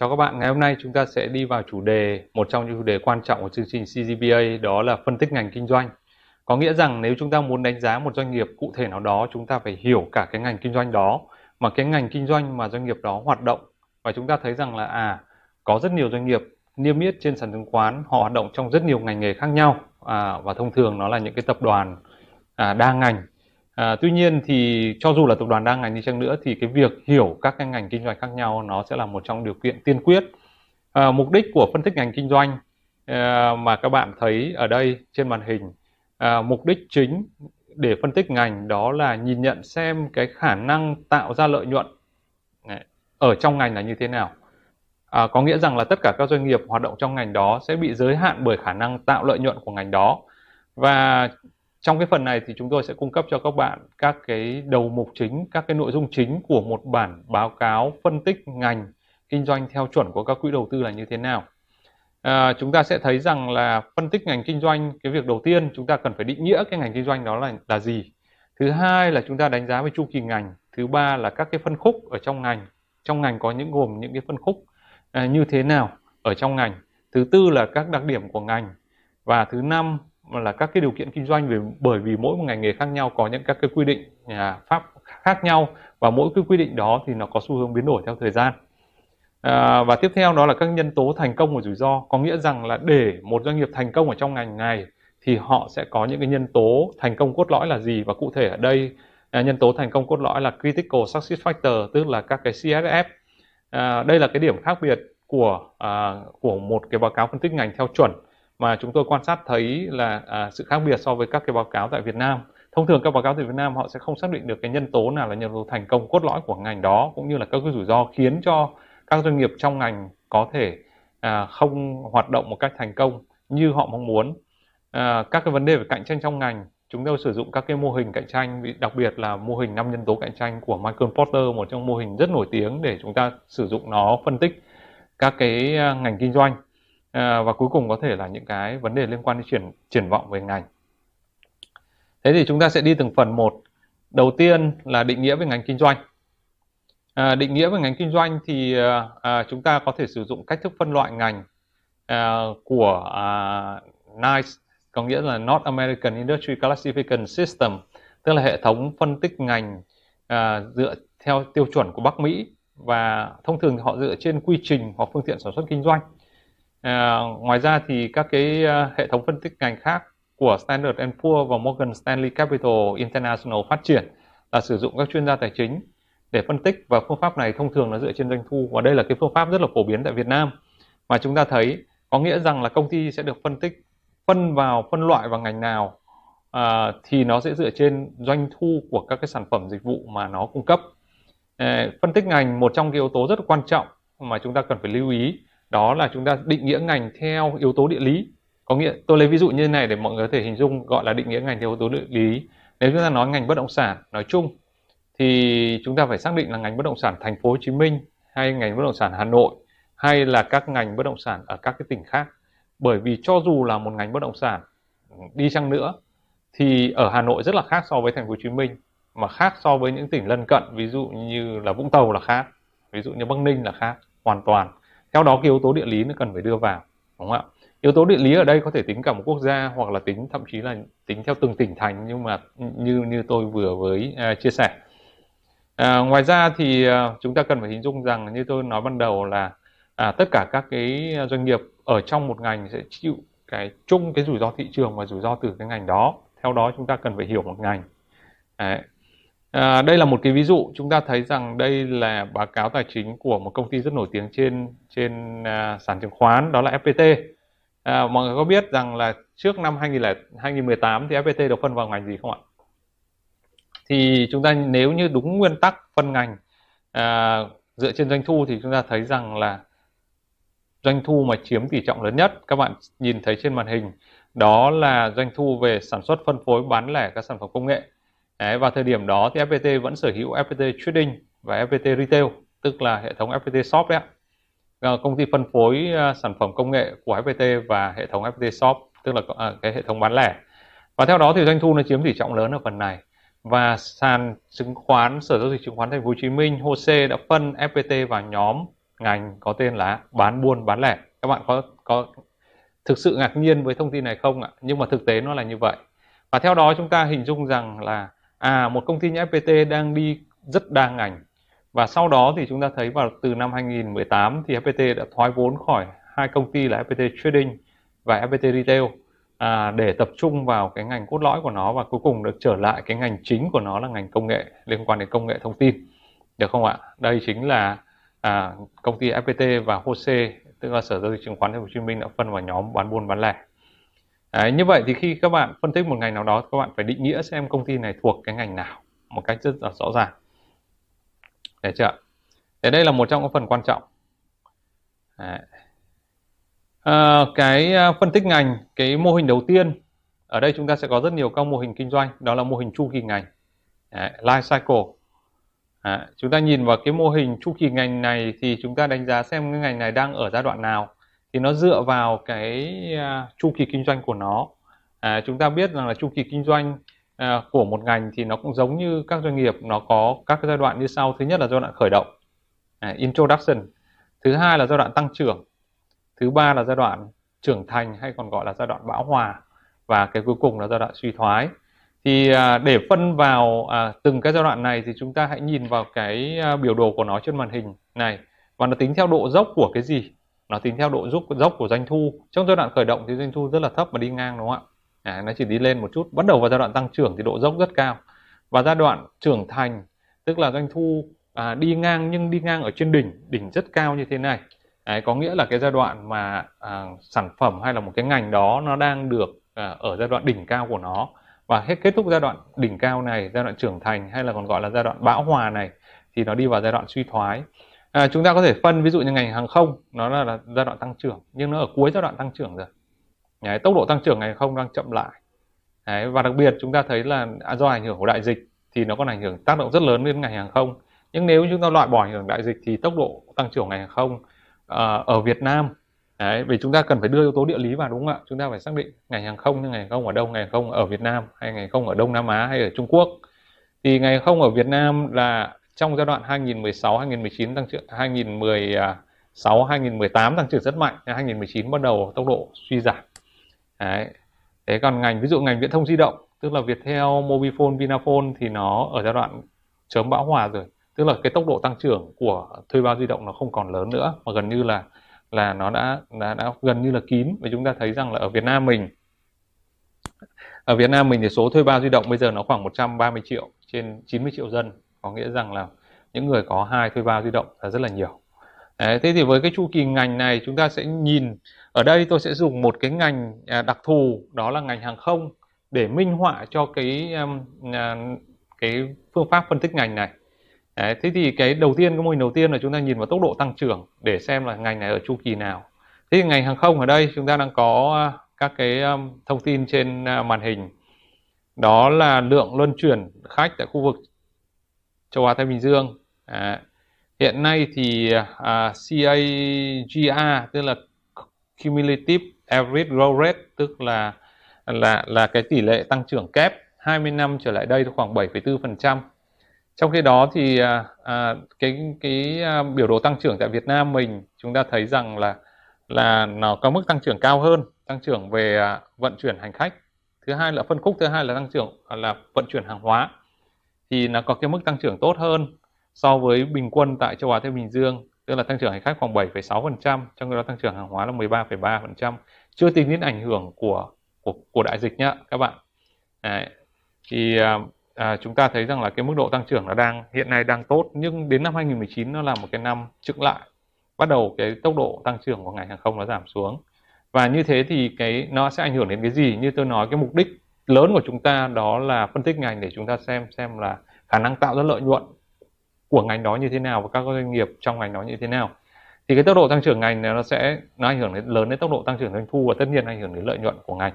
[0.00, 2.66] Chào các bạn, ngày hôm nay chúng ta sẽ đi vào chủ đề, một trong
[2.66, 5.66] những chủ đề quan trọng của chương trình CGPA đó là phân tích ngành kinh
[5.66, 5.90] doanh.
[6.44, 9.00] Có nghĩa rằng nếu chúng ta muốn đánh giá một doanh nghiệp cụ thể nào
[9.00, 11.20] đó, chúng ta phải hiểu cả cái ngành kinh doanh đó,
[11.60, 13.60] mà cái ngành kinh doanh mà doanh nghiệp đó hoạt động.
[14.02, 15.20] Và chúng ta thấy rằng là à,
[15.64, 16.42] có rất nhiều doanh nghiệp
[16.76, 19.46] niêm yết trên sàn chứng khoán, họ hoạt động trong rất nhiều ngành nghề khác
[19.46, 21.96] nhau à, và thông thường nó là những cái tập đoàn
[22.56, 23.22] à, đa ngành
[23.78, 26.54] À, tuy nhiên thì cho dù là tập đoàn đa ngành đi chăng nữa thì
[26.54, 29.44] cái việc hiểu các cái ngành kinh doanh khác nhau nó sẽ là một trong
[29.44, 30.24] điều kiện tiên quyết.
[30.92, 32.58] À, mục đích của phân tích ngành kinh doanh
[33.06, 35.72] à, mà các bạn thấy ở đây trên màn hình,
[36.16, 37.26] à, mục đích chính
[37.76, 41.66] để phân tích ngành đó là nhìn nhận xem cái khả năng tạo ra lợi
[41.66, 41.86] nhuận
[42.68, 42.84] Đấy,
[43.18, 44.30] ở trong ngành là như thế nào.
[45.10, 47.60] À, có nghĩa rằng là tất cả các doanh nghiệp hoạt động trong ngành đó
[47.68, 50.22] sẽ bị giới hạn bởi khả năng tạo lợi nhuận của ngành đó
[50.74, 51.28] và
[51.88, 54.62] trong cái phần này thì chúng tôi sẽ cung cấp cho các bạn các cái
[54.66, 58.48] đầu mục chính, các cái nội dung chính của một bản báo cáo phân tích
[58.48, 58.92] ngành
[59.28, 61.44] kinh doanh theo chuẩn của các quỹ đầu tư là như thế nào.
[62.22, 65.40] À, chúng ta sẽ thấy rằng là phân tích ngành kinh doanh, cái việc đầu
[65.44, 68.12] tiên chúng ta cần phải định nghĩa cái ngành kinh doanh đó là là gì.
[68.60, 70.54] Thứ hai là chúng ta đánh giá về chu kỳ ngành.
[70.76, 72.66] Thứ ba là các cái phân khúc ở trong ngành.
[73.04, 74.64] Trong ngành có những gồm những cái phân khúc
[75.12, 75.90] à, như thế nào
[76.22, 76.72] ở trong ngành.
[77.12, 78.74] Thứ tư là các đặc điểm của ngành.
[79.24, 79.98] Và thứ năm
[80.32, 82.84] là các cái điều kiện kinh doanh vì bởi vì mỗi một ngành nghề khác
[82.84, 85.68] nhau có những các cái quy định à, pháp khác nhau
[86.00, 88.30] và mỗi cái quy định đó thì nó có xu hướng biến đổi theo thời
[88.30, 88.52] gian.
[89.40, 92.00] À, và tiếp theo đó là các nhân tố thành công và rủi ro.
[92.08, 94.86] Có nghĩa rằng là để một doanh nghiệp thành công ở trong ngành này
[95.22, 98.02] thì họ sẽ có những cái nhân tố thành công cốt lõi là gì?
[98.02, 98.96] Và cụ thể ở đây
[99.30, 102.52] à, nhân tố thành công cốt lõi là critical success factor tức là các cái
[102.52, 103.04] CSF
[103.70, 107.40] à, đây là cái điểm khác biệt của à, của một cái báo cáo phân
[107.40, 108.12] tích ngành theo chuẩn
[108.58, 111.54] mà chúng tôi quan sát thấy là à, sự khác biệt so với các cái
[111.54, 112.40] báo cáo tại Việt Nam.
[112.72, 114.70] Thông thường các báo cáo tại Việt Nam họ sẽ không xác định được cái
[114.70, 117.38] nhân tố nào là nhân tố thành công cốt lõi của ngành đó cũng như
[117.38, 118.70] là các cái rủi ro khiến cho
[119.06, 120.78] các doanh nghiệp trong ngành có thể
[121.20, 124.34] à, không hoạt động một cách thành công như họ mong muốn.
[124.90, 127.64] À, các cái vấn đề về cạnh tranh trong ngành chúng tôi sử dụng các
[127.68, 130.60] cái mô hình cạnh tranh đặc biệt là mô hình năm nhân tố cạnh tranh
[130.60, 133.90] của Michael Porter một trong mô hình rất nổi tiếng để chúng ta sử dụng
[133.90, 134.62] nó phân tích
[135.18, 136.56] các cái à, ngành kinh doanh
[137.10, 139.70] à, và cuối cùng có thể là những cái vấn đề liên quan đến triển
[139.90, 140.62] triển vọng về ngành
[142.24, 143.62] thế thì chúng ta sẽ đi từng phần một.
[144.10, 145.96] Đầu tiên là định nghĩa về ngành kinh doanh.
[147.14, 148.78] À, định nghĩa về ngành kinh doanh thì
[149.22, 151.44] à, chúng ta có thể sử dụng cách thức phân loại ngành
[152.06, 153.80] à, của à,
[154.16, 154.48] NICE
[154.92, 157.78] có nghĩa là North American Industry Classification System
[158.22, 159.82] tức là hệ thống phân tích ngành
[160.26, 160.94] à, dựa
[161.24, 165.08] theo tiêu chuẩn của Bắc Mỹ và thông thường họ dựa trên quy trình hoặc
[165.12, 166.00] phương tiện sản xuất kinh doanh.
[166.80, 170.02] À, ngoài ra thì các cái ờ, hệ thống phân tích ngành khác
[170.36, 174.08] của Standard Poor's và Morgan Stanley Capital International phát triển
[174.52, 175.80] là sử dụng các chuyên gia tài chính
[176.32, 178.80] để phân tích và phương pháp này thông thường là dựa trên doanh thu và
[178.80, 180.50] đây là cái phương pháp rất là phổ biến tại Việt Nam.
[181.08, 183.82] Mà chúng ta thấy có nghĩa rằng là công ty sẽ được phân tích
[184.26, 185.98] phân vào phân loại vào ngành nào
[186.50, 190.06] à, thì nó sẽ dựa trên doanh thu của các cái sản phẩm dịch vụ
[190.08, 190.80] mà nó cung cấp.
[191.56, 193.86] À, phân tích ngành một trong cái yếu tố rất là quan trọng
[194.18, 195.38] mà chúng ta cần phải lưu ý
[195.70, 198.28] đó là chúng ta định nghĩa ngành theo yếu tố địa lý.
[198.64, 200.56] Có nghĩa, tôi lấy ví dụ như thế này để mọi người có thể hình
[200.56, 202.48] dung gọi là định nghĩa ngành theo yếu tố địa lý.
[202.80, 204.56] Nếu chúng ta nói ngành bất động sản nói chung,
[205.18, 207.70] thì chúng ta phải xác định là ngành bất động sản thành phố Hồ Chí
[207.70, 208.00] Minh
[208.32, 209.54] hay ngành bất động sản Hà Nội
[209.94, 212.28] hay là các ngành bất động sản ở các cái tỉnh khác.
[212.78, 214.60] Bởi vì cho dù là một ngành bất động sản
[215.34, 215.94] đi chăng nữa,
[216.52, 218.76] thì ở Hà Nội rất là khác so với thành phố Hồ Chí Minh,
[219.14, 222.20] mà khác so với những tỉnh lân cận, ví dụ như là Vũng Tàu là
[222.20, 222.46] khác,
[222.92, 224.68] ví dụ như Bắc Ninh là khác, hoàn toàn
[225.12, 226.82] theo đó cái yếu tố địa lý nó cần phải đưa vào
[227.18, 227.42] đúng không ạ?
[227.80, 229.98] Yếu tố địa lý ở đây có thể tính cả một quốc gia hoặc là
[229.98, 230.76] tính thậm chí là
[231.06, 234.76] tính theo từng tỉnh thành nhưng mà như như tôi vừa với uh, chia sẻ.
[235.76, 238.80] À, ngoài ra thì uh, chúng ta cần phải hình dung rằng như tôi nói
[238.80, 239.50] ban đầu là
[239.96, 244.12] à, tất cả các cái doanh nghiệp ở trong một ngành sẽ chịu cái chung
[244.12, 246.14] cái rủi ro thị trường và rủi ro từ cái ngành đó.
[246.42, 247.82] Theo đó chúng ta cần phải hiểu một ngành.
[248.58, 248.82] Đấy.
[249.50, 252.68] À, đây là một cái ví dụ chúng ta thấy rằng đây là báo cáo
[252.68, 256.52] tài chính của một công ty rất nổi tiếng trên trên à, sàn chứng khoán
[256.52, 257.16] đó là FPT.
[257.82, 260.02] À, mọi người có biết rằng là trước năm 2000
[260.38, 262.38] 2018 thì FPT được phân vào ngành gì không ạ?
[263.88, 266.36] Thì chúng ta nếu như đúng nguyên tắc phân ngành
[266.92, 267.38] à,
[267.76, 269.60] dựa trên doanh thu thì chúng ta thấy rằng là
[270.82, 273.92] doanh thu mà chiếm tỷ trọng lớn nhất các bạn nhìn thấy trên màn hình
[274.34, 277.66] đó là doanh thu về sản xuất phân phối bán lẻ các sản phẩm công
[277.66, 277.82] nghệ
[278.38, 282.24] Đấy, và thời điểm đó thì FPT vẫn sở hữu FPT Trading và FPT Retail
[282.62, 284.04] tức là hệ thống FPT Shop đấy ạ.
[284.80, 288.22] Ờ, công ty phân phối ờ, sản phẩm công nghệ của FPT và hệ thống
[288.22, 290.34] FPT Shop tức là ờ, cái hệ thống bán lẻ.
[290.96, 292.98] Và theo đó thì doanh thu nó chiếm tỷ trọng lớn ở phần này.
[293.42, 297.06] Và sàn chứng khoán sở giao dịch chứng khoán thành phố Hồ Chí Minh HOSE
[297.06, 298.64] đã phân FPT vào nhóm
[299.00, 300.96] ngành có tên là bán buôn bán lẻ.
[301.22, 302.06] Các bạn có có
[302.84, 304.50] thực sự ngạc nhiên với thông tin này không ạ?
[304.60, 305.76] Nhưng mà thực tế nó là như vậy.
[306.30, 308.08] Và theo đó chúng ta hình dung rằng là
[308.38, 311.20] à một công ty như FPT đang đi rất đa ngành.
[311.72, 315.30] Và sau đó thì chúng ta thấy vào từ năm 2018 thì FPT đã thoái
[315.30, 317.56] vốn khỏi hai công ty là FPT Trading
[318.04, 318.82] và FPT Retail
[319.38, 322.36] à, để tập trung vào cái ngành cốt lõi của nó và cuối cùng được
[322.40, 325.26] trở lại cái ngành chính của nó là ngành công nghệ liên quan đến công
[325.26, 325.86] nghệ thông tin.
[326.38, 326.78] Được không ạ?
[326.98, 327.76] Đây chính là
[328.20, 328.52] à,
[328.82, 331.68] công ty FPT và HOSE tức là sở giao dịch chứng khoán Thành phố Hồ
[331.74, 333.34] Chí Minh đã phân vào nhóm bán buôn bán lẻ.
[334.32, 336.70] Đấy, như vậy thì khi các bạn phân tích một ngành nào đó các bạn
[336.76, 339.70] phải định nghĩa xem công ty này thuộc cái ngành nào một cách rất là
[339.72, 340.12] rõ ràng.
[341.62, 341.98] Để chưa
[342.62, 343.82] thế đây là một trong các phần quan trọng.
[345.18, 345.38] Đấy.
[346.80, 349.80] À, cái ờ, phân tích ngành cái mô hình đầu tiên
[350.26, 352.42] ở đây chúng ta sẽ có rất nhiều các mô hình kinh doanh đó là
[352.42, 353.24] mô hình chu kỳ ngành.
[353.90, 354.94] Đấy, life cycle.
[355.84, 358.86] Đấy, chúng ta nhìn vào cái mô hình chu kỳ ngành này thì chúng ta
[358.86, 360.94] đánh giá xem cái ngành này đang ở giai đoạn nào
[361.32, 364.48] thì nó dựa vào cái uh, chu kỳ kinh doanh của nó.
[365.00, 366.78] À, chúng ta biết rằng là chu kỳ kinh doanh
[367.22, 370.38] uh, của một ngành thì nó cũng giống như các doanh nghiệp nó có các
[370.42, 371.16] giai đoạn như sau.
[371.18, 372.06] Thứ nhất là giai đoạn khởi động
[372.90, 373.66] uh, introduction.
[374.24, 375.44] Thứ hai là giai đoạn tăng trưởng.
[376.20, 377.08] Thứ ba là giai đoạn
[377.40, 379.40] trưởng thành hay còn gọi là giai đoạn bão hòa.
[379.86, 381.48] Và cái cuối cùng là giai đoạn suy thoái.
[382.04, 385.40] Thì à, để phân vào à, từng cái giai đoạn này thì chúng ta hãy
[385.40, 388.18] nhìn vào cái à, biểu đồ của nó trên màn hình này.
[388.56, 390.12] Và nó tính theo độ dốc của cái gì?
[390.48, 392.14] Nó tính theo độ dốc dốc của doanh thu.
[392.30, 394.48] Trong giai đoạn khởi động thì doanh thu rất là thấp và đi ngang đúng
[394.48, 394.68] không
[395.02, 395.12] ạ?
[395.12, 396.08] À, nó chỉ đi lên một chút.
[396.12, 397.96] Bắt đầu vào giai đoạn tăng trưởng thì độ dốc rất cao.
[398.50, 399.82] Và giai đoạn trưởng thành
[400.24, 401.04] tức là doanh thu
[401.34, 404.38] à, đi ngang nhưng đi ngang ở trên đỉnh đỉnh rất cao như thế này.
[404.86, 408.04] Đấy, có nghĩa là cái giai đoạn mà à, sản phẩm hay là một cái
[408.04, 411.08] ngành đó nó đang được à, ở giai đoạn đỉnh cao của nó.
[411.46, 414.32] Và hết kết thúc giai đoạn đỉnh cao này giai đoạn trưởng thành hay là
[414.32, 415.70] còn gọi là giai đoạn bão hòa này
[416.16, 417.42] thì nó đi vào giai đoạn suy thoái
[417.92, 420.38] à, chúng ta có thể phân ví dụ như ngành hàng không nó là, là
[420.56, 422.66] giai đoạn tăng trưởng nhưng nó ở cuối giai đoạn tăng trưởng rồi
[423.42, 425.22] Đấy, tốc độ tăng trưởng ngành hàng không đang chậm lại
[425.86, 427.26] Đấy, và đặc biệt chúng ta thấy là
[427.58, 430.04] do ảnh hưởng của đại dịch thì nó còn ảnh hưởng tác động rất lớn
[430.04, 430.74] đến ngành hàng không
[431.12, 433.68] nhưng nếu chúng ta loại bỏ ảnh hưởng đại dịch thì tốc độ tăng trưởng
[433.68, 435.68] ngành hàng không uh, ở Việt Nam
[436.18, 438.20] Đấy, vì chúng ta cần phải đưa yếu tố địa lý vào đúng không ạ?
[438.28, 440.42] Chúng ta phải xác định ngành hàng không như ngành hàng không ở đâu, ngành
[440.42, 442.70] hàng không ở Việt Nam hay ngành hàng không ở Đông Nam Á hay ở
[442.76, 443.08] Trung Quốc.
[443.84, 447.84] Thì ngành hàng không ở Việt Nam là trong giai đoạn 2016 2019 tăng trưởng
[447.88, 452.96] 2016 2018 à, tăng trưởng rất mạnh, 2019 bắt đầu tốc độ suy giảm.
[453.78, 454.06] Đấy.
[454.66, 458.26] Thế còn ngành ví dụ ngành viễn thông di động, tức là Viettel, Mobifone, Vinaphone
[458.40, 459.42] thì nó ở giai đoạn
[459.88, 460.64] chớm bão hòa rồi.
[460.96, 463.72] Tức là cái tốc độ tăng trưởng của thuê bao di động nó không còn
[463.72, 464.84] lớn nữa mà gần như là
[465.30, 468.18] là nó đã, đã đã gần như là kín và chúng ta thấy rằng là
[468.18, 468.88] ở Việt Nam mình
[470.64, 473.22] ở Việt Nam mình thì số thuê bao di động bây giờ nó khoảng 130
[473.24, 474.72] triệu trên 90 triệu dân
[475.08, 475.66] có nghĩa rằng là
[476.12, 478.20] những người có hai thuê bao di động là rất là nhiều
[478.78, 481.36] Đấy, thế thì với cái chu kỳ ngành này chúng ta sẽ nhìn
[481.72, 484.96] ở đây tôi sẽ dùng một cái ngành à, đặc thù đó là ngành hàng
[484.96, 485.30] không
[485.70, 487.40] để minh họa cho cái um,
[487.72, 487.96] à,
[488.58, 490.10] cái phương pháp phân tích ngành này
[490.76, 492.98] Đấy, thế thì cái đầu tiên cái mô hình đầu tiên là chúng ta nhìn
[492.98, 495.64] vào tốc độ tăng trưởng để xem là ngành này ở chu kỳ nào.
[496.10, 499.10] Thế thì ngành hàng không ở đây chúng ta đang có à, các cái um,
[499.26, 500.68] thông tin trên màn hình.
[501.56, 503.96] Đó là lượng luân chuyển khách tại khu vực
[505.10, 505.98] châu Á Thái Bình Dương.
[506.24, 506.60] À,
[507.20, 510.74] hiện nay thì à, CAGR tức là
[511.64, 514.12] cumulative average growth rate tức là
[514.66, 518.98] là là cái tỷ lệ tăng trưởng kép 20 năm trở lại đây khoảng 7,4%
[519.76, 523.66] trong khi đó thì à, à, cái cái à, biểu đồ tăng trưởng tại Việt
[523.66, 525.36] Nam mình chúng ta thấy rằng là
[525.88, 529.52] là nó có mức tăng trưởng cao hơn tăng trưởng về à, vận chuyển hành
[529.52, 529.74] khách.
[530.26, 532.80] Thứ hai là phân khúc thứ hai là tăng trưởng à, là vận chuyển hàng
[532.80, 533.10] hóa
[533.90, 535.56] thì nó có cái mức tăng trưởng tốt hơn
[535.94, 538.82] so với bình quân tại châu Á Thái Bình Dương tức là tăng trưởng hành
[538.82, 542.14] khách khoảng 7,6% trong khi đó tăng trưởng hàng hóa là 13,3%
[542.54, 543.90] chưa tính đến ảnh hưởng của
[544.20, 545.52] của của đại dịch nhá các bạn.
[546.22, 546.46] Đấy.
[547.10, 547.58] thì à,
[547.94, 550.44] à, chúng ta thấy rằng là cái mức độ tăng trưởng nó đang hiện nay
[550.44, 553.40] đang tốt nhưng đến năm 2019 nó là một cái năm chững lại.
[553.98, 556.62] Bắt đầu cái tốc độ tăng trưởng của ngành hàng không nó giảm xuống.
[557.12, 559.36] Và như thế thì cái nó sẽ ảnh hưởng đến cái gì?
[559.36, 560.28] Như tôi nói cái mục đích
[560.70, 563.76] lớn của chúng ta đó là phân tích ngành để chúng ta xem xem là
[564.08, 565.02] khả năng tạo ra lợi nhuận
[565.88, 568.26] của ngành đó như thế nào và các doanh nghiệp trong ngành đó như thế
[568.26, 568.50] nào.
[569.08, 571.48] Thì cái tốc độ tăng trưởng ngành này nó sẽ nó ảnh hưởng đến lớn
[571.48, 573.56] đến tốc độ tăng trưởng doanh thu và tất nhiên ảnh hưởng đến lợi nhuận
[573.66, 573.92] của ngành.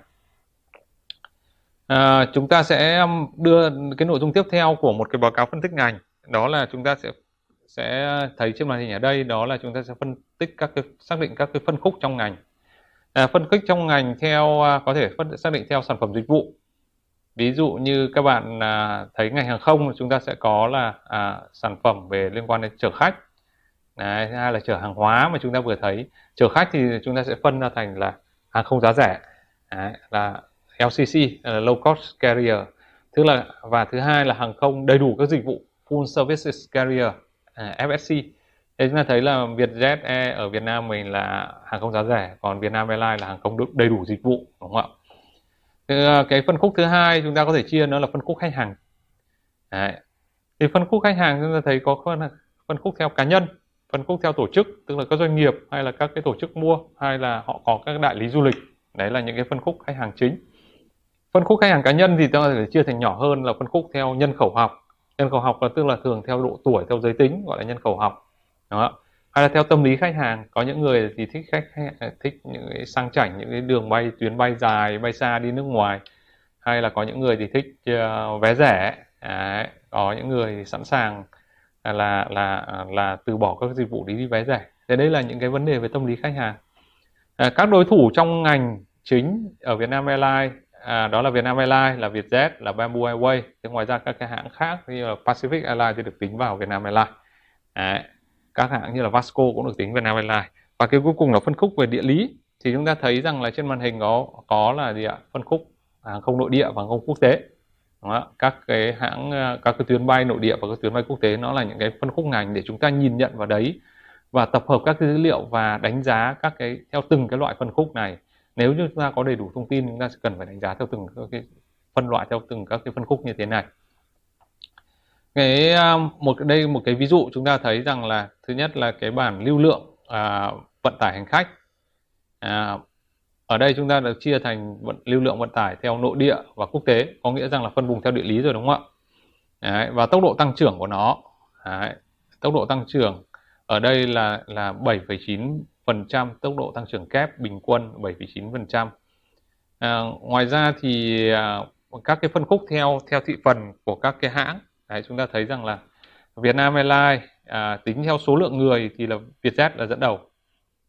[1.88, 5.32] À, chúng ta sẽ um, đưa cái nội dung tiếp theo của một cái báo
[5.32, 6.00] cáo phân tích ngành.
[6.28, 7.12] Đó là chúng ta sẽ
[7.68, 10.72] sẽ thấy trên màn hình ở đây đó là chúng ta sẽ phân tích các
[10.76, 12.36] cái xác định các cái phân khúc trong ngành.
[13.14, 16.14] À, phân khúc trong ngành theo à, có thể phân xác định theo sản phẩm
[16.16, 16.54] dịch vụ
[17.36, 20.94] ví dụ như các bạn à, thấy ngành hàng không chúng ta sẽ có là
[21.04, 23.16] à, sản phẩm về liên quan đến chở khách.
[23.98, 26.10] Đấy, thứ hai là chở hàng hóa mà chúng ta vừa thấy.
[26.36, 28.14] Chở khách thì chúng ta sẽ phân ra thành là
[28.50, 29.20] hàng không giá rẻ.
[29.72, 30.42] Đấy, là
[30.80, 32.60] LCC là low cost carrier.
[33.16, 36.56] Thứ là và thứ hai là hàng không đầy đủ các dịch vụ full services
[36.72, 37.08] carrier
[37.54, 38.24] à, FSC
[38.78, 42.04] Thế chúng ta thấy là Vietjet Air ở Việt Nam mình là hàng không giá
[42.04, 44.88] rẻ, còn Vietnam Airlines là hàng không đầy đủ dịch vụ, đúng không ạ?
[45.94, 48.38] À, cái phân khúc thứ hai chúng ta có thể chia nó là phân khúc
[48.38, 48.76] khách hàng.
[49.72, 49.94] Đấy.
[50.60, 52.20] Thì phân khúc khách hàng chúng ta thấy có phân,
[52.68, 53.48] phân khúc theo cá nhân,
[53.92, 56.36] phân khúc theo tổ chức, tức là các doanh nghiệp hay là các cái tổ
[56.42, 58.56] chức mua hay là họ có các đại lý du lịch.
[58.94, 60.38] Đấy là những cái phân khúc khách hàng chính.
[61.34, 63.54] Phân khúc khách hàng cá nhân thì ta có thể chia thành nhỏ hơn là
[63.60, 64.72] phân khúc theo nhân khẩu học.
[65.18, 67.64] Nhân khẩu học là tức là thường theo độ tuổi, theo giới tính gọi là
[67.64, 68.32] nhân khẩu học
[68.70, 69.00] đó
[69.34, 71.66] hay là theo tâm lý khách hàng có những người thì thích khách
[72.00, 75.40] à, thích những cái sang chảnh những cái đường bay tuyến bay dài bay xa
[75.40, 76.00] đi nước ngoài.
[76.60, 79.68] Hay là có những người thì thích uh, vé rẻ Đấy.
[79.90, 81.24] có những người thì sẵn sàng
[81.82, 84.66] à, là là là từ bỏ các dịch vụ đi đi vé rẻ.
[84.88, 86.56] Thế đây là những cái vấn đề về tâm lý khách hàng.
[87.36, 92.00] À, các đối thủ trong ngành chính ở Vietnam Airlines à, đó là Vietnam Airlines
[92.00, 93.42] là Vietjet là Bamboo Airways.
[93.64, 96.58] Thế ngoài ra các cái hãng khác như là Pacific Airlines thì được tính vào
[96.58, 97.14] Vietnam Airlines.
[97.76, 98.04] Đấy
[98.54, 100.46] các hãng như là Vasco cũng được tính Vietnam Airlines
[100.78, 102.36] và cái cuối cùng là phân khúc về địa lý.
[102.64, 105.18] Thì chúng ta thấy rằng là trên màn hình có có là gì ạ?
[105.34, 105.72] Phân khúc
[106.04, 107.42] hàng không nội địa và hàng không quốc tế.
[108.02, 111.04] Đó, các cái hãng à, các cái tuyến bay nội địa và các tuyến bay
[111.08, 113.48] quốc tế nó là những cái phân khúc ngành để chúng ta nhìn nhận vào
[113.48, 113.80] đấy
[114.32, 117.40] và tập hợp các cái dữ liệu và đánh giá các cái theo từng cái
[117.40, 118.18] loại phân khúc này.
[118.56, 120.60] Nếu như chúng ta có đầy đủ thông tin chúng ta sẽ cần phải đánh
[120.60, 121.44] giá theo từng cái
[121.94, 123.64] phân loại theo từng các cái phân khúc như thế này
[125.36, 128.78] cái à, một đây một cái ví dụ chúng ta thấy rằng là thứ nhất
[128.78, 130.52] là cái bản lưu lượng à,
[130.84, 131.48] vận tải hành khách.
[132.40, 132.78] À,
[133.46, 136.36] ở đây chúng ta được chia thành vận, lưu lượng vận tải theo nội địa
[136.56, 138.84] và quốc tế có nghĩa rằng là phân vùng theo địa lý rồi đúng không
[138.84, 138.90] ạ?
[139.62, 141.18] Đấy, và tốc độ tăng trưởng của nó.
[141.66, 141.96] Đấy,
[142.40, 143.24] tốc độ tăng trưởng
[143.66, 148.52] ở đây là là 7,9 phần trăm tốc độ tăng trưởng kép bình quân 7,9
[148.52, 148.90] phần trăm.
[149.80, 151.60] À, ngoài ra thì à,
[152.04, 154.60] các cái phân khúc theo theo thị phần của các cái hãng
[154.90, 155.80] Đấy, chúng ta thấy rằng là
[156.36, 160.20] Việt Nam Airlines à, tính theo số lượng người thì là Vietjet là dẫn đầu.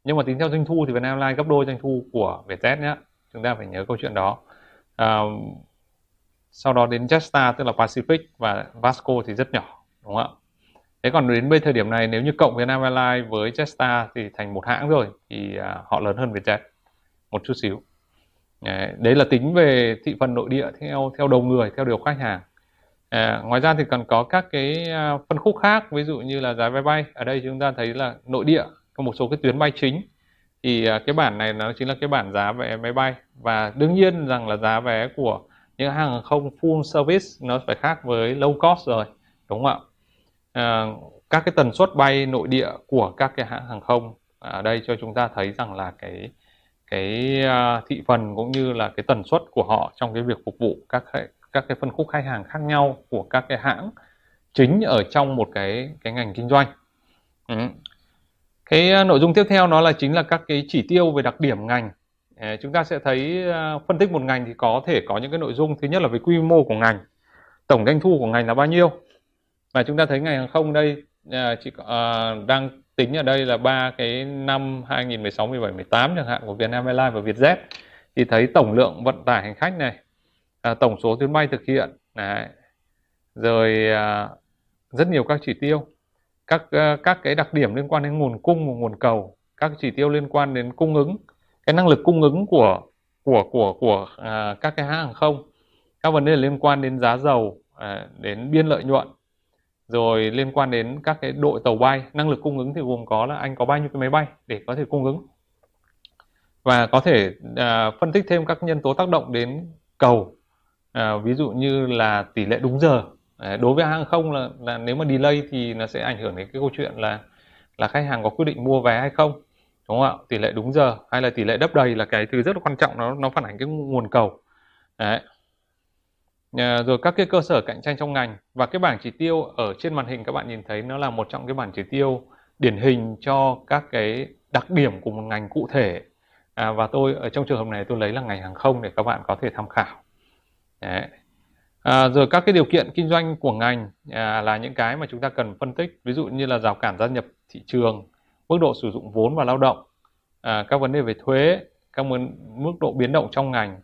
[0.04, 2.80] Nhưng mà tính theo doanh thu thì Vietnam Airlines gấp đôi doanh thu của Vietjet
[2.80, 2.96] nhé
[3.32, 4.38] chúng ta phải nhớ câu chuyện đó.
[4.96, 5.20] À,
[6.50, 10.28] sau đó đến Jetstar tức là Pacific và Vasco thì rất nhỏ đúng không ạ?
[11.02, 14.28] Thế còn đến bây thời điểm này nếu như cộng Vietnam Airlines với Jetstar thì
[14.34, 16.58] thành một hãng rồi thì à, họ lớn hơn Vietjet
[17.30, 17.82] một chút xíu.
[18.98, 22.18] Đấy là tính về thị phần nội địa theo theo đầu người theo điều khách
[22.18, 22.40] hàng.
[23.14, 26.40] À, ngoài ra thì còn có các cái ờ, phân khúc khác ví dụ như
[26.40, 27.04] là giá vé bay.
[27.14, 30.02] Ở đây chúng ta thấy là nội địa có một số cái tuyến bay chính.
[30.62, 33.14] Thì ờ, cái bản này nó chính là cái bản giá vé máy bay.
[33.42, 35.40] Và đương nhiên rằng là giá vé của
[35.78, 39.04] những hãng hàng không full service nó phải khác với low cost rồi
[39.48, 39.78] đúng không ạ?
[40.52, 40.86] À,
[41.30, 44.82] các cái tần suất bay nội địa của các cái hãng hàng không ở đây
[44.86, 46.30] cho chúng ta thấy rằng là cái
[46.90, 47.42] cái
[47.88, 50.76] thị phần cũng như là cái tần suất của họ trong cái việc phục vụ
[50.88, 51.04] các
[51.54, 53.90] các cái phân khúc khách hàng khác nhau của các cái hãng
[54.52, 56.66] chính ở trong một cái cái ngành kinh doanh.
[57.48, 57.54] Ừ.
[58.70, 61.22] Cái ờ, nội dung tiếp theo nó là chính là các cái chỉ tiêu về
[61.22, 61.90] đặc điểm ngành.
[62.36, 65.30] À, chúng ta sẽ thấy ờ, phân tích một ngành thì có thể có những
[65.30, 66.98] cái nội dung thứ nhất là về quy mô của ngành,
[67.66, 68.90] tổng doanh thu của ngành là bao nhiêu.
[69.74, 73.46] Và chúng ta thấy ngành hàng không đây à, chỉ à, đang tính ở đây
[73.46, 77.56] là ba cái năm 2016, 17, 18 chẳng hạn của Vietnam Airlines và Vietjet
[78.16, 79.96] thì thấy tổng lượng vận tải hành khách này
[80.64, 82.46] à, tổng số chuyến bay thực hiện Đấy.
[83.34, 84.28] rồi à,
[84.90, 85.86] rất nhiều các chỉ tiêu.
[86.46, 89.72] Các à, các cái đặc điểm liên quan đến nguồn cung và nguồn cầu các
[89.78, 91.16] chỉ tiêu liên quan đến cung ứng
[91.66, 92.80] cái năng lực cung ứng của
[93.22, 95.42] của của của à, các cái hãng hàng không.
[96.02, 99.08] Các vấn đề liên quan đến giá dầu à, đến biên lợi nhuận
[99.88, 102.02] rồi liên quan đến các cái đội tàu bay.
[102.12, 104.26] Năng lực cung ứng thì gồm có là anh có bao nhiêu cái máy bay
[104.46, 105.26] để có thể cung ứng.
[106.62, 110.36] Và có thể à, phân tích thêm các nhân tố tác động đến cầu
[110.94, 113.02] à, ví dụ như là tỷ lệ đúng giờ.
[113.38, 116.36] À, đối với hàng không là, là nếu mà delay thì nó sẽ ảnh hưởng
[116.36, 117.20] đến cái câu chuyện là
[117.78, 119.32] là khách hàng có quyết định mua vé hay không
[119.88, 120.12] đúng không ạ?
[120.28, 122.60] Tỷ lệ đúng giờ hay là tỷ lệ đắp đầy là cái thứ rất là
[122.64, 124.40] quan trọng nó nó phản ánh cái nguồn cầu.
[124.98, 125.20] Đấy.
[126.56, 129.42] À, rồi các cái cơ sở cạnh tranh trong ngành và cái bảng chỉ tiêu
[129.42, 131.82] ở trên màn hình các bạn nhìn thấy nó là một trong cái bảng chỉ
[131.90, 132.22] tiêu
[132.58, 136.02] điển hình cho các cái đặc điểm của một ngành cụ thể.
[136.54, 138.90] À, và tôi ở trong trường hợp này tôi lấy là ngành hàng không để
[138.96, 140.03] các bạn có thể tham khảo.
[140.84, 141.08] Đấy.
[141.82, 145.06] À, rồi các cái điều kiện kinh doanh của ngành à, là những cái mà
[145.10, 146.00] chúng ta cần phân tích.
[146.04, 148.06] Ví dụ như là rào cản gia nhập thị trường
[148.48, 149.82] mức độ sử dụng vốn và lao động
[150.40, 151.60] à, các vấn đề về thuế
[151.92, 152.06] các
[152.56, 153.80] mức độ biến động trong ngành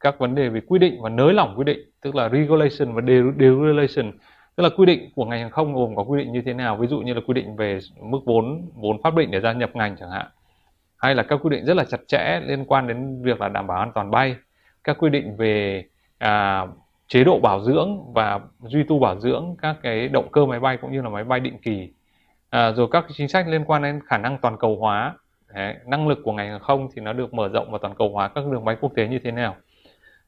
[0.00, 3.02] các vấn đề về quy định và nới lỏng quy định tức là regulation và
[3.02, 4.12] deregulation
[4.56, 6.76] tức là quy định của ngành hàng không gồm có quy định như thế nào.
[6.76, 9.70] Ví dụ như là quy định về mức vốn vốn pháp định để gia nhập
[9.76, 10.26] ngành chẳng hạn.
[10.96, 13.66] Hay là các quy định rất là chặt chẽ liên quan đến việc là đảm
[13.66, 14.36] bảo an toàn bay
[14.84, 15.84] các quy định về
[16.22, 16.66] à,
[17.08, 20.76] chế độ bảo dưỡng và duy tu bảo dưỡng các cái động cơ máy bay
[20.76, 21.90] cũng như là máy bay định kỳ.
[22.50, 25.14] À, rồi các chính sách liên quan đến khả năng toàn cầu hóa.
[25.54, 28.08] Đấy, năng lực của ngành hàng không thì nó được mở rộng và toàn cầu
[28.08, 29.56] hóa các đường bay quốc tế như thế nào.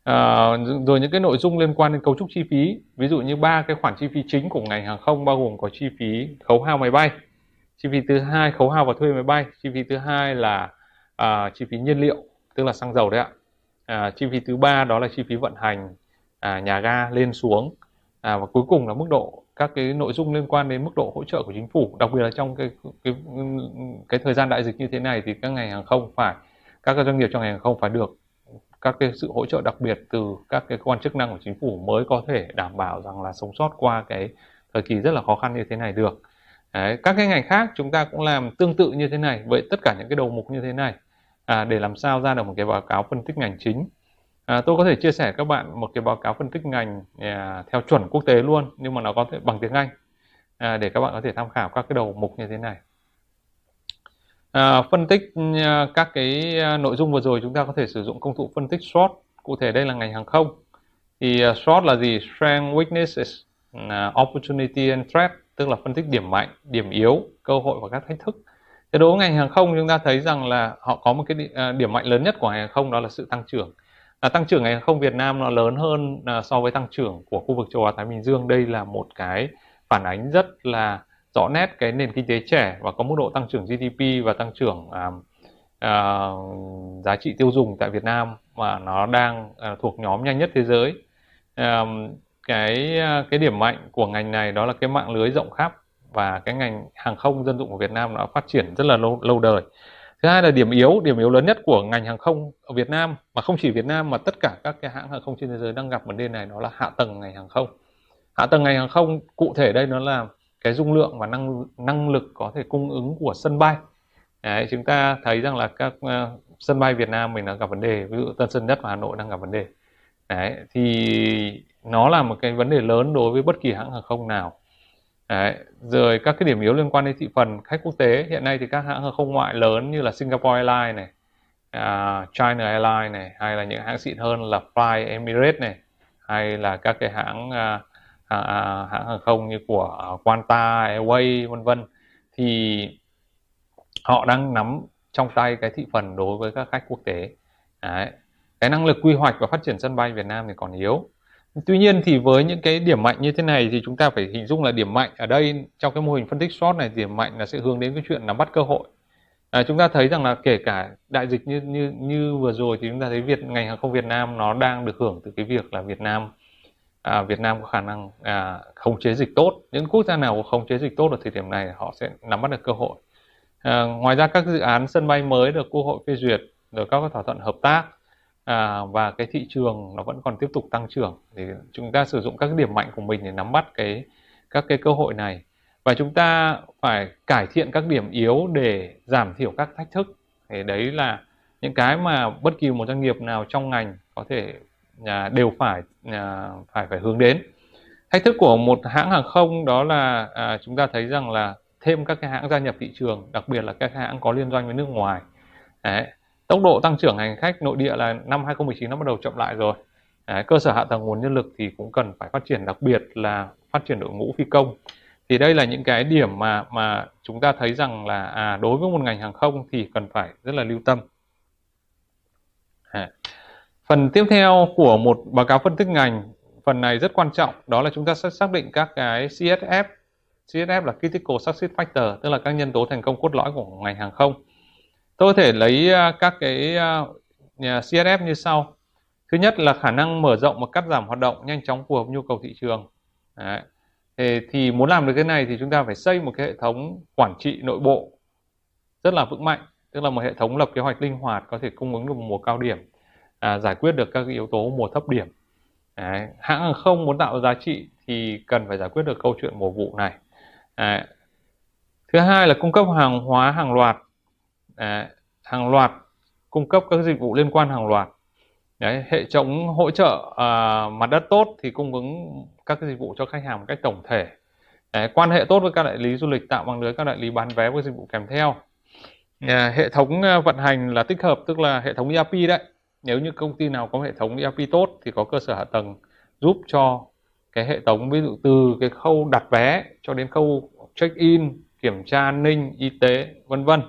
[0.05, 0.49] À,
[0.87, 2.79] rồi những cái nội dung liên quan đến cấu trúc chi phí.
[2.97, 5.59] Ví dụ như ba cái khoản chi phí chính của ngành hàng không bao gồm
[5.59, 7.11] có chi phí khấu hao máy bay
[7.77, 10.71] chi phí thứ hai khấu hao và thuê máy bay chi phí thứ hai là
[11.17, 12.17] à, chi phí nhiên liệu
[12.55, 13.29] tức là xăng dầu đấy ạ
[13.87, 15.95] à, chi phí thứ ba đó là chi phí vận hành
[16.41, 17.75] à, nhà ga lên xuống.
[18.21, 20.91] À, và cuối cùng là mức độ các cái nội dung liên quan đến mức
[20.97, 22.71] độ hỗ trợ của chính phủ đặc biệt là trong cái
[23.05, 23.15] cái
[24.09, 26.35] cái thời gian đại dịch như thế này thì các ngành hàng không phải
[26.83, 28.17] các doanh nghiệp trong ngành hàng không phải được
[28.81, 31.55] các cái sự hỗ trợ đặc biệt từ các cái quan chức năng của chính
[31.61, 34.29] phủ mới có thể đảm bảo rằng là sống sót qua cái
[34.75, 36.23] thời kỳ rất là khó khăn như thế này được.
[36.73, 39.63] Đấy, các cái ngành khác chúng ta cũng làm tương tự như thế này vậy
[39.71, 40.95] tất cả những cái đầu mục như thế này
[41.45, 43.89] à, để làm sao ra được một cái báo cáo phân tích ngành chính.
[44.45, 47.03] À, tôi có thể chia sẻ các bạn một cái báo cáo phân tích ngành
[47.19, 49.89] à, theo chuẩn quốc tế luôn nhưng mà nó có thể bằng tiếng Anh.
[50.59, 52.77] À, để các bạn có thể tham khảo các cái đầu mục như thế này.
[54.53, 55.33] À, phân tích
[55.65, 58.35] à, các cái à, nội dung vừa rồi chúng ta có thể sử dụng công
[58.35, 59.09] cụ phân tích SWOT.
[59.43, 60.55] Cụ thể đây là ngành hàng không.
[61.21, 62.21] Thì uh, SWOT là gì?
[62.37, 63.45] Strength weaknesses
[63.77, 67.89] uh, opportunity and threat tức là phân tích điểm mạnh điểm yếu cơ hội và
[67.89, 68.44] các thách thức
[68.95, 71.49] thế đối với ngành hàng không chúng ta thấy rằng là họ có một cái
[71.55, 73.73] à, điểm mạnh lớn nhất của ngành hàng không đó là sự tăng trưởng.
[74.23, 76.87] Là tăng trưởng ngành hàng không Việt Nam nó lớn hơn à, so với tăng
[76.91, 78.49] trưởng của khu vực châu Á Thái Bình Dương.
[78.49, 79.49] Đây là một cái
[79.89, 81.03] phản ánh rất là
[81.35, 84.33] rõ nét cái nền kinh tế trẻ và có mức độ tăng trưởng GDP và
[84.33, 85.11] tăng trưởng à,
[85.79, 86.29] à,
[87.05, 90.51] giá trị tiêu dùng tại Việt Nam mà nó đang à, thuộc nhóm nhanh nhất
[90.55, 90.95] thế giới.
[91.55, 91.85] À,
[92.49, 92.99] cái
[93.31, 95.84] cái điểm mạnh của ngành này đó là cái mạng lưới rộng khắp
[96.15, 98.97] và cái ngành hàng không dân dụng của Việt Nam nó phát triển rất là
[98.97, 99.63] lâu lâu đời.
[100.23, 102.91] Thứ hai là điểm yếu điểm yếu lớn nhất của ngành hàng không ở Việt
[102.91, 105.51] Nam mà không chỉ Việt Nam mà tất cả các cái hãng hàng không trên
[105.51, 107.67] thế giới đang gặp vấn đề này đó là hạ tầng ngành hàng không.
[108.35, 110.27] Hạ tầng ngành hàng không cụ thể đây nó là
[110.61, 113.77] cái dung lượng và năng năng lực có thể cung ứng của sân bay.
[114.43, 116.11] Đấy, chúng ta thấy rằng là các uh,
[116.61, 118.91] sân bay Việt Nam mình đang gặp vấn đề ví dụ Tân Sơn Nhất và
[118.91, 119.67] Hà Nội đang gặp vấn đề.
[120.29, 124.03] Đấy, thì nó là một cái vấn đề lớn đối với bất kỳ hãng hàng
[124.03, 124.59] không nào.
[125.35, 125.55] Đấy.
[125.81, 128.59] Rồi các cái điểm yếu liên quan đến thị phần khách quốc tế hiện nay
[128.59, 131.09] thì các hãng hàng không ngoại lớn như là Singapore Airlines này,
[131.77, 135.77] uh, China Airlines này hay là những hãng xịn hơn là Fly Emirates này
[136.19, 137.83] hay là các cái hãng uh,
[138.25, 141.85] hãng, hãng hàng không như của Qantas Airways vân vân
[142.37, 142.89] thì
[144.05, 144.81] họ đang nắm
[145.13, 147.31] trong tay cái thị phần đối với các khách quốc tế.
[147.83, 148.11] Đấy.
[148.61, 151.09] Cái năng lực quy hoạch và phát triển sân bay Việt Nam thì còn yếu
[151.67, 154.29] Tuy nhiên thì với những cái điểm mạnh như thế này thì chúng ta phải
[154.33, 156.91] hình dung là điểm mạnh ở đây trong cái mô hình phân tích SWOT này
[156.95, 158.89] điểm mạnh là sẽ hướng đến cái chuyện nắm bắt cơ hội.
[159.51, 162.79] À, chúng ta thấy rằng là kể cả đại dịch như như như vừa rồi
[162.81, 165.31] thì chúng ta thấy Việt ngành hàng không Việt Nam nó đang được hưởng từ
[165.37, 166.29] cái việc là Việt Nam
[167.03, 169.63] à, Việt Nam có khả năng à, khống chế dịch tốt.
[169.73, 172.11] Những quốc gia nào có khống chế dịch tốt ở thời điểm này họ sẽ
[172.23, 172.97] nắm bắt được cơ hội.
[173.59, 176.41] À, ngoài ra các dự án sân bay mới được Quốc hội phê duyệt,
[176.73, 177.85] rồi các thỏa thuận hợp tác
[178.45, 181.19] à, và cái thị trường nó vẫn còn tiếp tục tăng trưởng.
[181.37, 184.05] Thì chúng ta sử dụng các điểm mạnh của mình để nắm bắt cái
[184.51, 185.43] các cái cơ hội này.
[185.85, 190.17] Và chúng ta phải cải thiện các điểm yếu để giảm thiểu các thách thức.
[190.49, 191.21] Thì đấy là
[191.61, 194.55] những cái mà bất kỳ một doanh nghiệp nào trong ngành có thể
[195.05, 197.43] à, đều phải à, phải phải hướng đến.
[198.11, 201.55] Thách thức của một hãng hàng không đó là à, chúng ta thấy rằng là
[201.81, 204.51] thêm các cái hãng gia nhập thị trường đặc biệt là các hãng có liên
[204.51, 205.21] doanh với nước ngoài.
[205.83, 206.07] Đấy
[206.47, 209.37] tốc độ tăng trưởng hành khách nội địa là năm 2019 nó bắt đầu chậm
[209.37, 209.75] lại rồi.
[210.27, 212.83] Đấy, cơ sở hạ tầng nguồn nhân lực thì cũng cần phải phát triển đặc
[212.83, 214.75] biệt là phát triển đội ngũ phi công.
[215.29, 218.77] Thì đây là những cái điểm mà mà chúng ta thấy rằng là à, đối
[218.77, 221.01] với một ngành hàng không thì cần phải rất là lưu tâm.
[222.91, 223.11] À.
[223.87, 226.33] phần tiếp theo của một báo cáo phân tích ngành
[226.65, 229.85] phần này rất quan trọng đó là chúng ta sẽ xác định các cái CSF
[230.53, 233.81] CSF là critical success factor tức là các nhân tố thành công cốt lõi của
[233.85, 234.35] ngành hàng không.
[235.17, 237.05] Tôi có thể lấy à, các cái à,
[237.57, 238.77] nhà CSF như sau.
[239.33, 241.97] Thứ nhất là khả năng mở rộng và cắt giảm hoạt động nhanh chóng phù
[241.97, 242.87] hợp nhu cầu thị trường.
[243.37, 243.61] Đấy.
[244.17, 246.55] Thì, thì muốn làm được cái này thì chúng ta phải xây một cái hệ
[246.61, 248.11] thống quản trị nội bộ
[249.05, 251.59] rất là vững mạnh, tức là một hệ thống lập kế hoạch linh hoạt có
[251.59, 252.91] thể cung ứng được mùa cao điểm,
[253.39, 255.29] à, giải quyết được các yếu tố mùa thấp điểm.
[255.97, 256.29] Đấy.
[256.39, 259.59] Hãng hàng không muốn tạo giá trị thì cần phải giải quyết được câu chuyện
[259.59, 260.13] mùa vụ này.
[260.77, 261.03] Đấy.
[262.13, 263.97] Thứ hai là cung cấp hàng hóa hàng loạt
[264.77, 265.11] à,
[265.43, 265.93] hàng loạt
[266.51, 268.09] cung cấp các dịch vụ liên quan hàng loạt
[268.79, 272.31] Đấy, hệ thống hỗ trợ à, mặt đất tốt thì cung ứng
[272.67, 274.27] các cái dịch vụ cho khách hàng một cách tổng thể.
[274.93, 277.17] Đấy, quan hệ tốt với các đại lý du lịch tạo bằng lưới các đại
[277.17, 278.55] lý bán vé với dịch vụ kèm theo.
[279.41, 282.59] À, hệ thống à, vận hành là tích hợp tức là hệ thống ERP đấy.
[283.03, 285.65] Nếu như công ty nào có hệ thống ERP tốt thì có cơ sở hạ
[285.65, 285.95] tầng
[286.41, 287.07] giúp cho
[287.53, 291.63] cái hệ thống ví dụ từ cái khâu đặt vé cho đến khâu check in,
[291.83, 293.81] kiểm tra an ninh, y tế vân vân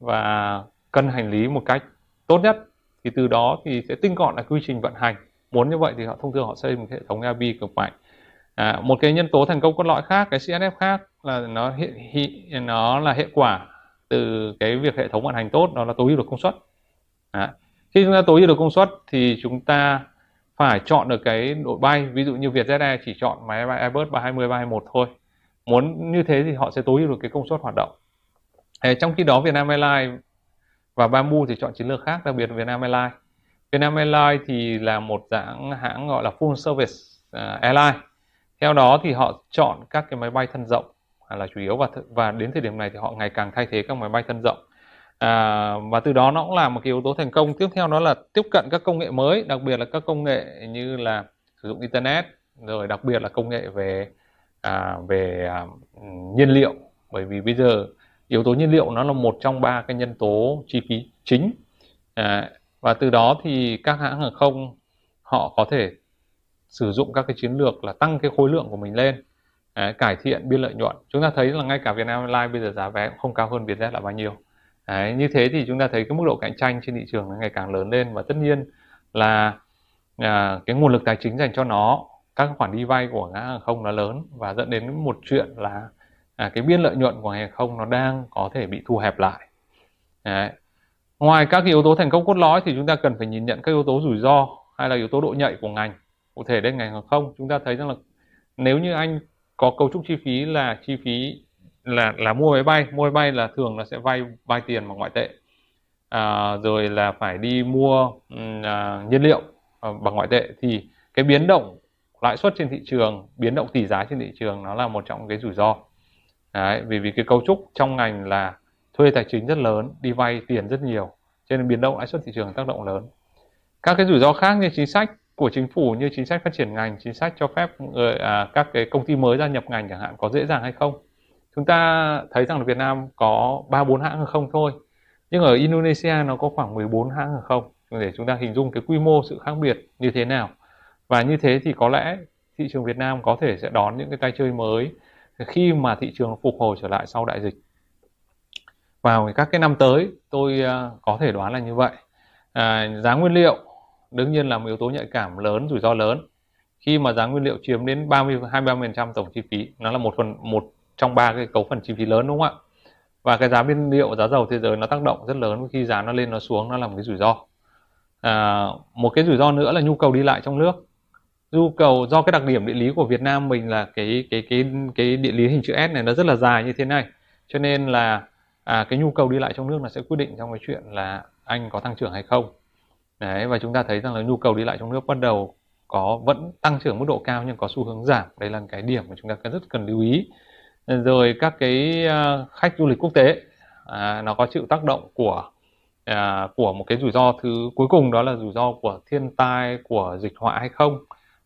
[0.00, 1.84] và cân hành lý một cách
[2.26, 2.56] tốt nhất
[3.04, 5.16] thì từ đó thì sẽ tinh gọn lại quy trình vận hành.
[5.50, 7.92] Muốn như vậy thì họ thông thường họ xây một hệ thống ERP cực mạnh.
[8.54, 11.70] À, một cái nhân tố thành công cốt lõi khác cái CSF khác là nó
[11.70, 13.66] hiện hiện nó là hệ quả
[14.08, 16.54] từ cái việc hệ thống vận hành tốt đó là tối ưu được công suất.
[17.30, 17.52] À,
[17.94, 20.00] khi chúng ta tối ưu được công suất thì chúng ta
[20.56, 22.06] phải chọn được cái đội bay.
[22.06, 25.06] Ví dụ như Vietjet Air chỉ chọn máy bay Airbus 320 321 thôi.
[25.66, 27.90] Muốn như thế thì họ sẽ tối ưu được cái công suất hoạt động
[29.00, 30.20] trong khi đó Vietnam Airlines
[30.94, 33.12] và Bamboo thì chọn chiến lược khác đặc biệt Vietnam Airlines.
[33.72, 36.92] Vietnam Airlines thì là một dạng hãng gọi là full service
[37.36, 37.98] uh, airline.
[38.60, 40.90] Theo đó thì họ chọn các cái máy bay thân rộng
[41.36, 43.82] là chủ yếu và và đến thời điểm này thì họ ngày càng thay thế
[43.88, 44.58] các máy bay thân rộng.
[45.18, 47.54] À, và từ đó nó cũng là một cái yếu tố thành công.
[47.54, 50.24] Tiếp theo đó là tiếp cận các công nghệ mới đặc biệt là các công
[50.24, 51.24] nghệ như là
[51.62, 52.24] sử dụng internet
[52.66, 54.08] rồi đặc biệt là công nghệ về
[54.60, 55.66] à, về à,
[56.36, 56.74] nhiên liệu.
[57.12, 57.86] Bởi vì bây giờ
[58.30, 61.52] yếu tố nhiên liệu nó là một trong ba cái nhân tố chi phí chính.
[62.14, 64.76] À, và từ đó thì các hãng hàng không
[65.22, 65.90] họ có thể
[66.68, 69.24] sử dụng các cái chiến lược là tăng cái khối lượng của mình lên
[69.72, 70.96] à, cải thiện biên lợi nhuận.
[71.08, 73.48] Chúng ta thấy là ngay cả Vietnam Airlines bây giờ giá vé cũng không cao
[73.48, 74.36] hơn Vietjet là bao nhiêu.
[74.86, 77.28] Đấy, như thế thì chúng ta thấy cái mức độ cạnh tranh trên thị trường
[77.28, 78.64] nó ngày càng lớn lên và tất nhiên
[79.12, 79.58] là
[80.16, 82.04] à, cái nguồn lực tài chính dành cho nó
[82.36, 85.48] các khoản đi vay của hãng hàng không nó lớn và dẫn đến một chuyện
[85.56, 85.88] là
[86.40, 88.98] à, cái biên lợi nhuận của ngành hàng không nó đang có thể bị thu
[88.98, 89.48] hẹp lại.
[90.24, 90.50] Đấy.
[91.18, 93.62] ngoài các yếu tố thành công cốt lõi thì chúng ta cần phải nhìn nhận
[93.62, 94.48] các yếu tố rủi ro
[94.78, 95.94] hay là yếu tố độ nhạy của ngành
[96.34, 97.34] cụ thể đây ngành hàng không.
[97.38, 97.94] Chúng ta thấy rằng là
[98.56, 99.20] nếu như anh
[99.56, 101.42] có cấu trúc chi phí là chi phí
[101.84, 104.88] là là mua máy bay mua máy bay là thường là sẽ vay vay tiền
[104.88, 105.28] bằng ngoại tệ.
[106.08, 108.10] À, rồi là phải đi mua
[108.62, 109.42] à, nhiên liệu
[109.80, 111.78] à, bằng ngoại tệ thì cái biến động
[112.22, 115.04] lãi suất trên thị trường biến động tỷ giá trên thị trường nó là một
[115.06, 115.76] trong cái rủi ro.
[116.52, 118.56] Đấy, vì vì cái cấu trúc trong ngành là
[118.94, 121.10] thuê tài chính rất lớn đi vay tiền rất nhiều
[121.48, 123.06] cho nên biến động lãi suất thị trường tác động lớn.
[123.82, 126.52] Các cái rủi ro khác như chính sách của chính phủ như chính sách phát
[126.52, 129.64] triển ngành chính sách cho phép ờ, à, các cái công ty mới gia nhập
[129.68, 130.98] ngành chẳng hạn có dễ dàng hay không?
[131.56, 134.72] Chúng ta thấy rằng là Việt Nam có ba bốn hãng hàng không thôi
[135.30, 137.70] nhưng ở Indonesia nó có khoảng 14 hãng hàng không.
[137.90, 140.50] Để chúng ta hình dung cái quy mô sự khác biệt như thế nào.
[141.08, 142.16] Và như thế thì có lẽ
[142.58, 144.92] thị trường Việt Nam có thể sẽ đón những cái tay chơi mới
[145.46, 147.54] khi mà thị trường phục hồi trở lại sau đại dịch
[149.02, 151.90] vào các cái năm tới tôi à, có thể đoán là như vậy.
[152.52, 153.56] À, giá nguyên liệu
[154.10, 156.26] đương nhiên là một yếu tố nhạy cảm lớn rủi ro lớn.
[156.78, 160.14] Khi mà giá nguyên liệu chiếm đến 30 23% tổng chi phí nó là một
[160.16, 162.52] phần một trong ba cái cấu phần chi phí lớn đúng không ạ?
[163.22, 165.68] Và cái giá nguyên liệu giá dầu thế giới nó tác động rất lớn.
[165.72, 167.36] Khi giá nó lên nó xuống nó là một cái rủi ro.
[168.20, 170.86] À, một cái rủi ro nữa là nhu cầu đi lại trong nước
[171.52, 174.42] nhu cầu do cái đặc điểm địa lý của Việt Nam mình là cái cái
[174.50, 177.04] cái cái địa lý hình chữ S này nó rất là dài như thế này.
[177.48, 178.22] Cho nên là
[178.64, 180.82] à, cái nhu cầu đi lại trong nước là sẽ quyết định trong cái chuyện
[180.90, 182.52] là anh có tăng trưởng hay không.
[183.20, 185.54] Đấy và chúng ta thấy rằng là nhu cầu đi lại trong nước bắt đầu
[185.88, 188.24] có vẫn tăng trưởng mức độ cao nhưng có xu hướng giảm.
[188.38, 190.28] Đây là cái điểm mà chúng ta rất cần lưu ý.
[190.86, 193.40] Rồi các cái à, khách du lịch quốc tế
[193.86, 195.50] à, nó có chịu tác động của
[196.04, 199.36] à, của một cái rủi ro thứ cuối cùng đó là rủi ro của thiên
[199.36, 200.98] tai của dịch họa hay không?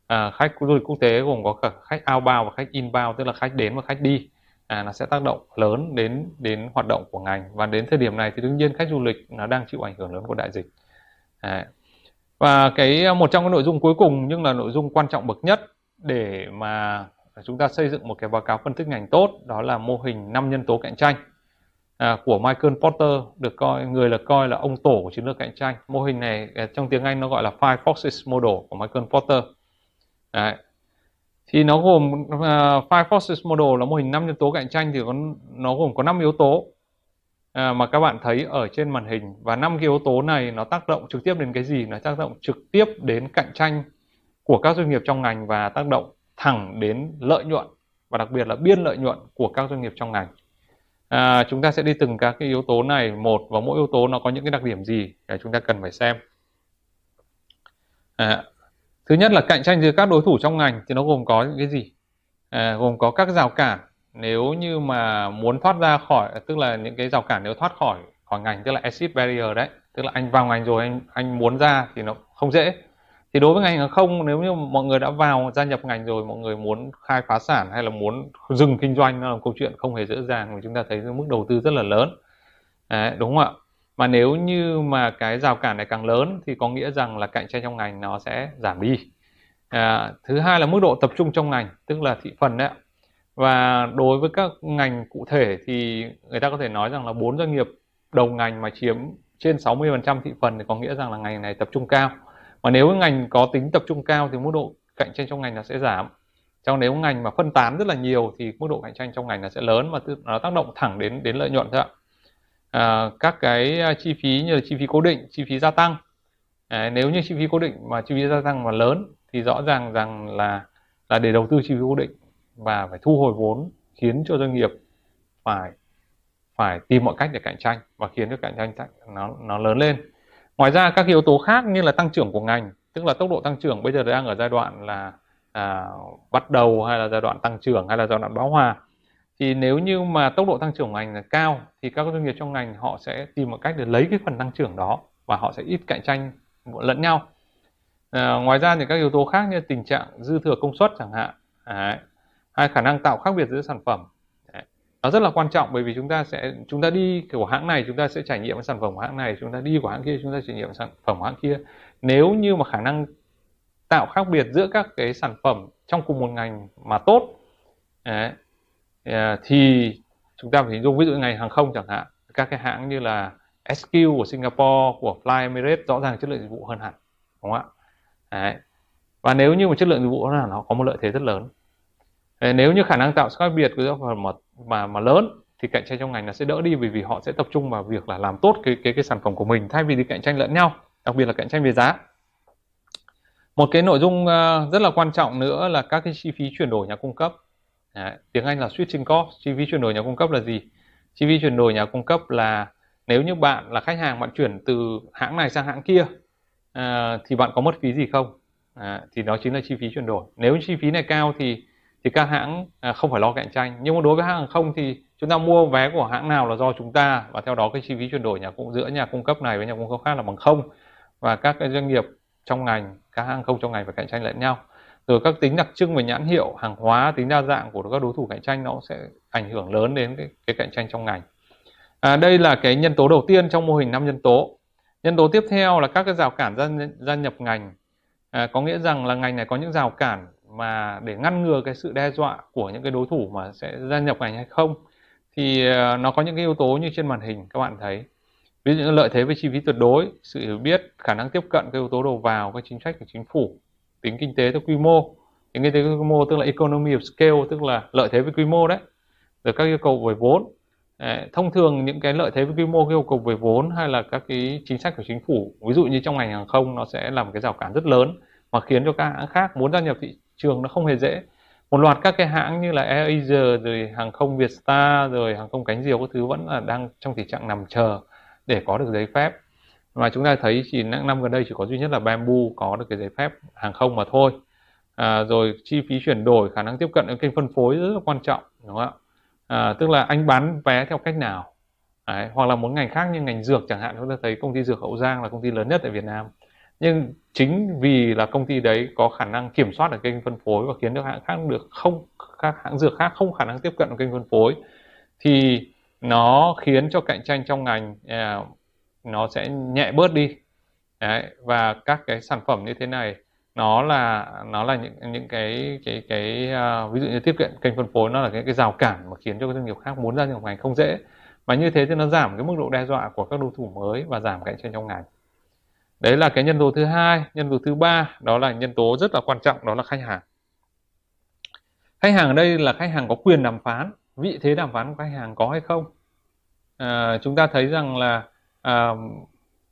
[0.07, 3.27] À, khách du lịch quốc tế gồm có cả khách outbound và khách inbound tức
[3.27, 4.29] là khách đến và khách đi.
[4.67, 7.45] À, nó sẽ tác động lớn đến đến hoạt động của ngành.
[7.55, 9.95] Và đến thời điểm này thì đương nhiên khách du lịch nó đang chịu ảnh
[9.99, 10.67] hưởng lớn của đại dịch.
[11.41, 11.67] À,
[12.39, 15.09] và cái à, một trong cái nội dung cuối cùng nhưng là nội dung quan
[15.09, 15.61] trọng bậc nhất
[15.99, 17.05] để mà
[17.45, 19.97] chúng ta xây dựng một cái báo cáo phân tích ngành tốt đó là mô
[19.97, 21.17] hình năm nhân tố cạnh tranh.
[21.97, 25.39] À, của Michael Porter được coi người là coi là ông tổ của chiến lược
[25.39, 25.75] cạnh tranh.
[25.89, 29.07] Mô hình này à, trong tiếng Anh nó gọi là Five Forces Model của Michael
[29.11, 29.45] Porter.
[30.35, 30.57] Đấy.
[31.47, 32.41] Thì nó gồm uh,
[32.91, 35.15] Five Forces Model là mô hình năm nhân tố cạnh tranh thì có,
[35.55, 36.73] nó gồm có 5 yếu tố uh,
[37.53, 40.65] mà các bạn thấy ở trên màn hình và năm cái yếu tố này nó
[40.65, 41.87] tác động trực tiếp đến cái gì?
[41.87, 43.85] Nó tác động trực tiếp đến cạnh tranh
[44.43, 47.67] của các doanh nghiệp trong ngành và tác động thẳng đến lợi nhuận
[48.11, 50.29] và đặc biệt là biên lợi nhuận của các doanh nghiệp trong ngành.
[51.09, 53.87] À, chúng ta sẽ đi từng các cái yếu tố này một và mỗi yếu
[53.93, 56.17] tố nó có những cái đặc điểm gì để chúng ta cần phải xem.
[58.17, 58.45] À,
[59.07, 61.45] thứ nhất là cạnh tranh giữa các đối thủ trong ngành thì nó gồm có
[61.45, 61.93] những cái gì?
[62.51, 63.79] À, gồm có các rào cản.
[64.13, 67.73] Nếu như mà muốn thoát ra khỏi tức là những cái rào cản nếu thoát
[67.77, 71.01] khỏi khỏi ngành tức là exit barrier đấy tức là anh vào ngành rồi anh
[71.13, 72.75] anh muốn ra thì nó không dễ.
[73.35, 76.05] Thì đối với ngành hàng không nếu như mọi người đã vào gia nhập ngành
[76.05, 79.39] rồi mọi người muốn khai phá sản hay là muốn dừng kinh doanh nó là
[79.45, 80.57] câu chuyện không hề dễ dàng.
[80.57, 82.17] Vì chúng ta thấy mức đầu tư rất là lớn.
[82.89, 83.51] Đấy, đúng không ạ?
[83.97, 87.27] Mà nếu như mà cái rào cản này càng lớn thì có nghĩa rằng là
[87.27, 88.99] cạnh tranh trong ngành nó sẽ giảm đi.
[89.69, 92.71] À, thứ hai là mức độ tập trung trong ngành tức là thị phần đấy
[93.35, 97.13] và đối với các ngành cụ thể thì người ta có thể nói rằng là
[97.13, 97.67] bốn doanh nghiệp
[98.13, 98.97] đầu ngành mà chiếm
[99.39, 102.11] trên 60% thị phần thì có nghĩa rằng là ngành này tập trung cao.
[102.63, 105.55] Mà nếu ngành có tính tập trung cao thì mức độ cạnh tranh trong ngành
[105.55, 106.09] nó sẽ giảm.
[106.67, 109.27] Trong nếu ngành mà phân tán rất là nhiều thì mức độ cạnh tranh trong
[109.27, 111.89] ngành nó sẽ lớn mà nó tác động thẳng đến đến lợi nhuận thôi ạ
[112.75, 115.97] à, các cái chi phí như là chi phí cố định chi phí gia tăng.
[116.69, 119.43] À, nếu như chi phí cố định mà chi phí gia tăng mà lớn thì
[119.43, 120.65] rõ ràng rằng là
[121.09, 122.11] là để đầu tư chi phí cố định
[122.57, 124.71] và phải thu hồi vốn khiến cho doanh nghiệp
[125.43, 125.71] phải
[126.57, 128.73] phải tìm mọi cách để cạnh tranh và khiến cho cạnh tranh
[129.15, 130.11] nó nó lớn lên.
[130.57, 133.31] Ngoài ra các yếu tố khác như là tăng trưởng của ngành tức là tốc
[133.31, 135.13] độ tăng trưởng bây giờ đang ở giai đoạn là
[135.53, 135.87] à,
[136.31, 138.77] bắt đầu hay là giai đoạn tăng trưởng hay là giai đoạn bão hòa
[139.41, 142.25] thì nếu như mà tốc độ tăng trưởng của ngành là cao thì các doanh
[142.25, 145.01] nghiệp trong ngành họ sẽ tìm một cách để lấy cái phần tăng trưởng đó
[145.27, 146.33] và họ sẽ ít cạnh tranh
[146.81, 147.29] lẫn nhau.
[148.11, 150.93] À, ngoài ra thì các yếu tố khác như tình trạng dư thừa công suất
[150.99, 152.01] chẳng hạn à,
[152.53, 154.05] hay khả năng tạo khác biệt giữa sản phẩm
[155.05, 157.67] nó rất là quan trọng bởi vì chúng ta sẽ chúng ta đi của hãng
[157.67, 159.89] này chúng ta sẽ trải nghiệm sản phẩm của hãng này chúng ta đi của
[159.89, 161.59] hãng kia chúng ta trải nghiệm sản phẩm của hãng kia.
[162.03, 163.07] Nếu như mà khả năng
[163.89, 167.41] tạo khác biệt giữa các cái sản phẩm trong cùng một ngành mà tốt
[168.05, 168.37] đấy, à,
[169.05, 169.93] Ờ, thì
[170.37, 172.89] chúng ta phải hình dung ví dụ ngành hàng không chẳng hạn các cái hãng
[172.89, 173.33] như là
[173.65, 176.95] SQ của Singapore của Fly Emirates rõ ràng chất lượng dịch vụ hơn hẳn
[177.43, 177.65] đúng không ạ?
[178.31, 178.55] Đấy.
[179.23, 181.23] và nếu như một chất lượng dịch vụ là nó có một lợi thế rất
[181.23, 181.49] lớn.
[182.41, 184.31] Ờ, nếu như khả năng tạo khác biệt của sản phẩm mà,
[184.67, 185.29] mà mà lớn
[185.63, 187.71] thì cạnh tranh trong ngành nó sẽ đỡ đi vì vì họ sẽ tập trung
[187.71, 190.05] vào việc là làm tốt cái cái cái sản phẩm của mình thay vì đi
[190.05, 191.99] cạnh tranh lẫn nhau đặc biệt là cạnh tranh về giá.
[193.57, 196.51] Một cái nội dung ờ, rất là quan trọng nữa là các cái chi phí
[196.59, 197.35] chuyển đổi nhà cung cấp.
[197.95, 200.61] Đấy, tiếng Anh là switching cost chi phí chuyển đổi nhà cung cấp là gì?
[201.15, 202.67] Chi phí chuyển đổi nhà cung cấp là
[203.07, 206.05] nếu như bạn là khách hàng bạn chuyển từ hãng này sang hãng kia
[206.73, 208.39] à, thì bạn có mất phí gì không?
[208.75, 210.25] À, thì đó chính là chi phí chuyển đổi.
[210.37, 211.65] Nếu chi phí này cao thì
[212.05, 213.79] thì các hãng à, không phải lo cạnh tranh.
[213.83, 216.49] Nhưng mà đối với hãng hàng không thì chúng ta mua vé của hãng nào
[216.49, 218.89] là do chúng ta và theo đó cái chi phí chuyển đổi nhà cung giữa
[218.89, 220.69] nhà cung cấp này với nhà cung cấp khác là bằng không.
[221.21, 222.05] Và các cái doanh nghiệp
[222.45, 224.59] trong ngành các hãng không trong ngành phải cạnh tranh lẫn nhau
[225.07, 228.03] rồi các tính đặc trưng về nhãn hiệu hàng hóa tính đa dạng của các
[228.03, 228.97] đối thủ cạnh tranh nó sẽ
[229.31, 231.23] ảnh hưởng lớn đến cái, cái cạnh tranh trong ngành.
[232.01, 234.59] À, đây là cái nhân tố đầu tiên trong mô hình năm nhân tố.
[235.03, 237.75] Nhân tố tiếp theo là các cái rào cản gia, gia nhập ngành.
[238.31, 241.63] À, có nghĩa rằng là ngành này có những rào cản mà để ngăn ngừa
[241.65, 244.45] cái sự đe dọa của những cái đối thủ mà sẽ gia nhập ngành hay
[244.49, 244.75] không
[245.37, 248.05] thì à, nó có những cái yếu tố như trên màn hình các bạn thấy.
[248.65, 251.31] Ví dụ như lợi thế về chi phí tuyệt đối sự hiểu biết khả năng
[251.31, 253.59] tiếp cận các yếu tố đầu vào các chính sách của chính phủ
[254.05, 255.15] tính kinh tế theo quy mô.
[255.53, 258.21] Tính kinh tế theo quy mô tức là economy of scale, tức là lợi thế
[258.21, 258.79] về quy mô đấy.
[259.45, 260.53] Rồi các yêu cầu về vốn.
[260.99, 263.89] Ờ, thông thường những cái lợi thế về quy mô yêu cầu về vốn hay
[263.89, 266.75] là các cái chính sách của chính phủ, ví dụ như trong ngành hàng không,
[266.75, 268.21] nó sẽ làm cái rào cản rất lớn
[268.53, 271.23] mà khiến cho các hãng khác muốn gia nhập thị trường nó không hề dễ.
[271.71, 275.65] Một loạt các cái hãng như là AirAsia rồi hàng không Vietstar, rồi hàng không
[275.65, 278.01] cánh diều các thứ vẫn là đang trong tình trạng nằm chờ
[278.47, 279.33] để có được giấy phép
[279.95, 282.35] mà chúng ta thấy chỉ những năm gần đây chỉ có duy nhất là Bamboo
[282.57, 284.33] có được cái giấy phép hàng không mà thôi.
[284.95, 287.93] À, rồi chi phí chuyển đổi khả năng tiếp cận đến kênh phân phối rất
[287.95, 288.91] là quan trọng đúng không ạ?
[289.47, 291.55] À, tức là anh bán vé theo cách nào?
[292.07, 294.55] Đấy, hoặc là một ngành khác như ngành dược chẳng hạn chúng ta thấy công
[294.55, 296.27] ty dược Hậu Giang là công ty lớn nhất tại Việt Nam.
[296.81, 300.39] Nhưng chính vì là công ty đấy có khả năng kiểm soát được kênh phân
[300.45, 302.05] phối và khiến các hãng khác được không
[302.39, 304.55] các hãng dược khác không khả năng tiếp cận được kênh phân phối
[305.21, 305.67] thì
[306.01, 308.49] nó khiến cho cạnh tranh trong ngành uh,
[309.05, 310.37] nó sẽ nhẹ bớt đi.
[311.01, 313.17] Đấy, và các cái sản phẩm như thế này
[313.55, 316.53] nó là nó là những những cái cái cái
[316.87, 319.11] uh, ví dụ như tiếp cận kênh phân phối nó là cái cái rào cản
[319.11, 320.99] mà khiến cho các doanh nghiệp khác muốn ra trong ngành không dễ.
[321.47, 323.73] Và như thế thì nó giảm cái mức độ đe dọa của các đối thủ
[323.75, 325.03] mới và giảm cạnh tranh trong ngành.
[326.01, 327.25] Đấy là cái nhân tố thứ hai.
[327.35, 330.01] Nhân tố thứ ba đó là nhân tố rất là quan trọng đó là khách
[330.01, 330.21] hàng.
[332.01, 333.93] Khách hàng ở đây là khách hàng có quyền đàm phán.
[334.17, 335.85] Vị thế đàm phán của khách hàng có hay không?
[336.77, 338.23] À, chúng ta thấy rằng là
[338.69, 338.99] uh,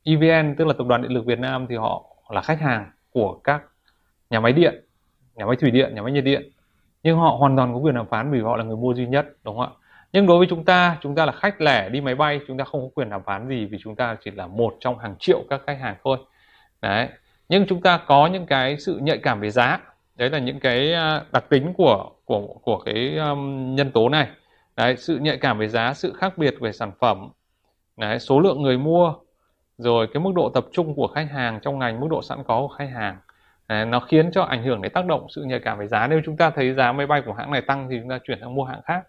[0.05, 3.40] EVN tức là tập đoàn điện lực Việt Nam thì họ là khách hàng của
[3.44, 3.62] các
[4.31, 4.85] nhà máy điện
[5.37, 6.50] nhà máy thủy điện nhà máy nhiệt điện.
[7.02, 9.26] Nhưng họ hoàn toàn có quyền đàm phán vì họ là người mua duy nhất
[9.44, 9.78] đúng không ạ?
[10.12, 12.64] Nhưng đối với chúng ta chúng ta là khách lẻ đi máy bay chúng ta
[12.64, 15.44] không có quyền đàm phán gì vì chúng ta chỉ là một trong hàng triệu
[15.50, 16.18] các khách hàng thôi.
[16.83, 17.09] Đấy.
[17.48, 19.81] Nhưng chúng ta có những cái sự nhạy cảm về giá.
[20.16, 24.28] Đấy là những cái à, đặc tính của của của cái um, nhân tố này.
[24.76, 27.28] Đấy sự nhạy cảm về giá sự khác biệt về sản phẩm
[27.96, 29.14] đấy số lượng người mua
[29.78, 32.61] rồi cái mức độ tập trung của khách hàng trong ngành mức độ sẵn có
[32.61, 33.16] của khách hàng.
[33.68, 36.07] Đấy, nó khiến cho ảnh hưởng đến tác động sự nhạy cảm về giá.
[36.07, 38.38] Nếu chúng ta thấy giá máy bay của hãng này tăng thì chúng ta chuyển
[38.40, 39.02] sang mua hãng khác.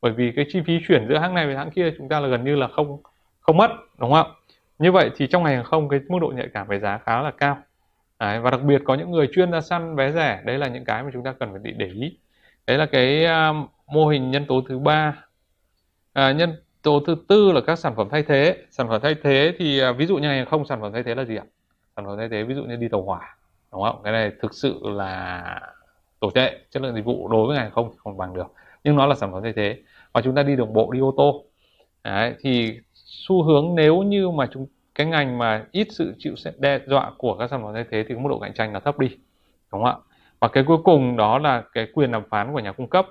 [0.00, 2.28] Bởi vì cái chi phí chuyển giữa hãng này với hãng kia chúng ta là
[2.28, 3.02] gần như là không
[3.40, 4.26] không mất đúng không
[4.78, 7.22] như vậy thì trong ngành hàng không cái mức độ nhạy cảm về giá khá
[7.22, 7.58] là cao.
[8.18, 10.84] Đấy, và đặc biệt có những người chuyên ra săn vé rẻ đấy là những
[10.84, 12.18] cái mà chúng ta cần phải để ý.
[12.66, 15.24] Đấy là cái uh, mô hình nhân tố thứ ba.
[16.18, 18.56] Uh, nhân tố thứ tư là các sản phẩm thay thế.
[18.70, 21.02] Sản phẩm thay thế thì à, ví dụ như ngành hàng không sản phẩm thay
[21.02, 21.44] thế là gì ạ?
[21.96, 23.36] Sản phẩm thay thế ví dụ như đi tàu hỏa
[23.72, 24.00] đúng không?
[24.04, 25.42] Cái này thực sự là
[26.20, 28.52] tồi tệ chất lượng dịch vụ đối với ngành hàng không không bằng được
[28.84, 29.76] nhưng nó là sản phẩm thay thế.
[30.12, 31.44] Và chúng ta đi đường bộ đi ô tô.
[32.04, 36.80] Đấy, thì xu hướng nếu như mà chúng cái ngành mà ít sự chịu đe
[36.86, 39.08] dọa của các sản phẩm thay thế thì mức độ cạnh tranh là thấp đi
[39.72, 39.96] đúng không ạ?
[40.40, 43.06] Và cái cuối cùng đó là cái quyền đàm phán của nhà cung cấp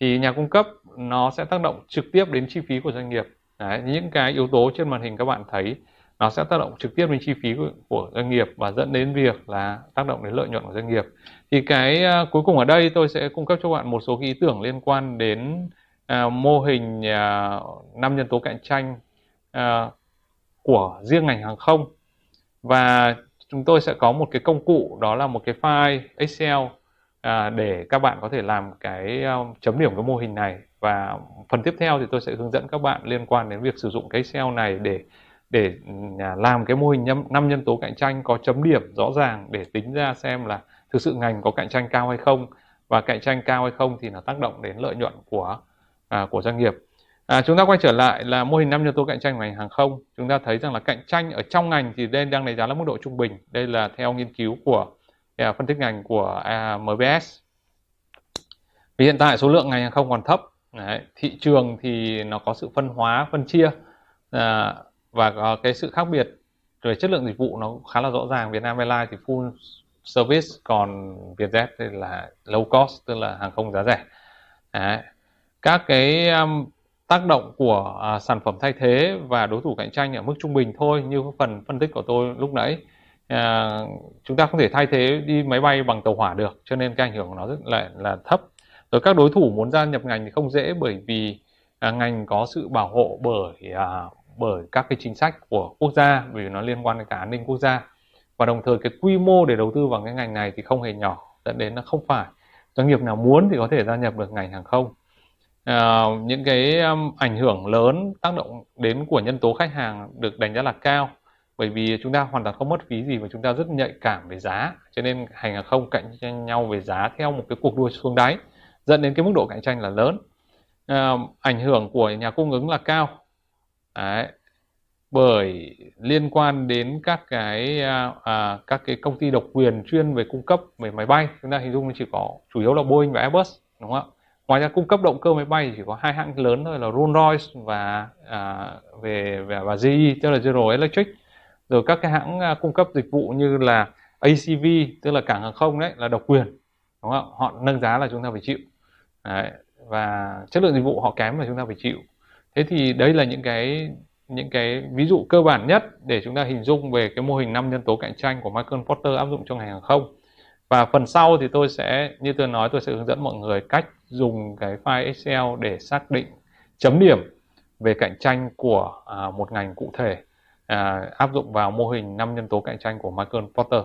[0.00, 3.08] thì nhà cung cấp nó sẽ tác động trực tiếp đến chi phí của doanh
[3.08, 3.24] nghiệp.
[3.58, 5.76] Đấy, những cái yếu tố trên màn hình các bạn thấy
[6.18, 8.92] nó sẽ tác động trực tiếp đến chi phí của, của doanh nghiệp và dẫn
[8.92, 11.04] đến việc là tác động đến lợi nhuận của doanh nghiệp.
[11.50, 14.18] Thì cái uh, cuối cùng ở đây tôi sẽ cung cấp cho bạn một số
[14.20, 15.68] ý tưởng liên quan đến
[16.12, 18.94] uh, mô hình uh, năm nhân tố cạnh tranh
[19.56, 19.92] uh,
[20.62, 21.86] của riêng ngành hàng không.
[22.62, 23.16] Và
[23.48, 26.58] chúng tôi sẽ có một cái công cụ đó là một cái file Excel
[27.20, 30.58] à, để các bạn có thể làm cái ờ, chấm điểm cái mô hình này
[30.80, 33.74] và phần tiếp theo thì tôi sẽ hướng dẫn các bạn liên quan đến việc
[33.76, 35.04] sử dụng cái Excel này để
[35.50, 35.74] để
[36.18, 39.46] à, làm cái mô hình năm nhân tố cạnh tranh có chấm điểm rõ ràng
[39.50, 40.60] để tính ra xem là
[40.92, 42.46] thực sự ngành có cạnh tranh cao hay không
[42.88, 45.58] và cạnh tranh cao hay không thì nó tác động đến lợi nhuận của
[46.08, 46.74] à, của doanh nghiệp
[47.30, 49.40] À, chúng ta quay trở lại là mô hình năm nhân tố cạnh tranh của
[49.40, 49.98] ngành hàng không.
[50.16, 52.66] Chúng ta thấy rằng là cạnh tranh ở trong ngành thì đây đang đánh giá
[52.66, 53.38] là mức độ trung bình.
[53.50, 54.86] Đây là theo nghiên cứu của
[55.48, 57.38] uh, phân tích ngành của à, uh, MBS.
[58.96, 60.42] Vì hiện tại số lượng ngành hàng không còn thấp.
[60.72, 63.70] Đấy, thị trường thì nó có sự phân hóa, phân chia
[64.30, 64.74] à,
[65.12, 66.28] và có cái sự khác biệt
[66.82, 68.50] về chất lượng dịch vụ nó khá là rõ ràng.
[68.50, 69.50] Vietnam Airlines thì full
[70.04, 74.04] service còn Vietjet thì là low cost tức là hàng không giá rẻ.
[74.72, 74.98] Đấy.
[75.62, 76.66] Các cái um,
[77.06, 80.34] tác động của uh, sản phẩm thay thế và đối thủ cạnh tranh ở mức
[80.40, 82.78] trung bình thôi như phần phân tích của tôi lúc nãy
[83.30, 83.80] à,
[84.24, 86.94] chúng ta không thể thay thế đi máy bay bằng tàu hỏa được cho nên
[86.94, 88.40] cái ảnh hưởng của nó rất là là thấp.
[88.92, 91.40] Rồi các đối thủ muốn gia nhập ngành thì không dễ bởi vì
[91.78, 94.02] à, ngành có sự bảo hộ bởi à,
[94.38, 97.30] bởi các cái chính sách của quốc gia vì nó liên quan đến cả an
[97.30, 97.86] ninh quốc gia.
[98.36, 100.82] Và đồng thời cái quy mô để đầu tư vào cái ngành này thì không
[100.82, 102.26] hề nhỏ dẫn đến nó không phải
[102.74, 104.94] doanh nghiệp nào muốn thì có thể gia nhập được ngành hàng không.
[105.64, 110.10] À, những cái um, ảnh hưởng lớn tác động đến của nhân tố khách hàng
[110.18, 111.10] được đánh giá là cao
[111.60, 113.92] bởi vì chúng ta hoàn toàn không mất phí gì và chúng ta rất nhạy
[114.00, 114.74] cảm về giá.
[114.96, 117.88] Cho nên hành hàng không cạnh tranh nhau về giá theo một cái cuộc đua
[117.88, 118.36] xuống đáy
[118.86, 120.18] dẫn đến cái mức độ cạnh tranh là lớn.
[120.86, 123.08] À, ảnh hưởng của nhà cung ứng là cao.
[123.94, 124.26] Đấy.
[125.10, 130.14] bởi liên quan đến các cái à, à các cái công ty độc quyền chuyên
[130.14, 132.82] về cung cấp về máy bay chúng ta hình dung chỉ có chủ yếu là
[132.82, 133.48] Boeing và Airbus
[133.80, 134.12] đúng không ạ?
[134.48, 136.78] Ngoài ra cung cấp động cơ máy bay thì chỉ có hai hãng lớn thôi
[136.78, 138.70] là Rolls-Royce và à,
[139.02, 141.19] về, về và GE tức là General Electric
[141.70, 143.88] rồi các cái hãng à, cung cấp dịch vụ như là
[144.20, 144.66] ACV
[145.02, 146.58] tức là cảng hàng không đấy là độc quyền
[147.02, 147.32] đúng không?
[147.36, 148.58] Họ nâng giá là chúng ta phải chịu.
[149.24, 149.50] Đấy.
[149.88, 151.98] và chất lượng dịch vụ họ kém là chúng ta phải chịu.
[152.56, 153.90] Thế thì đây là những cái
[154.28, 157.36] những cái ví dụ cơ bản nhất để chúng ta hình dung về cái mô
[157.36, 160.14] hình năm nhân tố cạnh tranh của Michael Porter áp dụng trong ngành hàng không.
[160.68, 163.60] Và phần sau thì tôi sẽ như tôi nói tôi sẽ hướng dẫn mọi người
[163.68, 166.26] cách dùng cái file Excel để xác định
[166.78, 167.18] chấm điểm
[167.80, 170.16] về cạnh tranh của à, một ngành cụ thể
[170.70, 173.80] à, áp dụng vào mô hình năm nhân tố cạnh tranh của Michael Porter.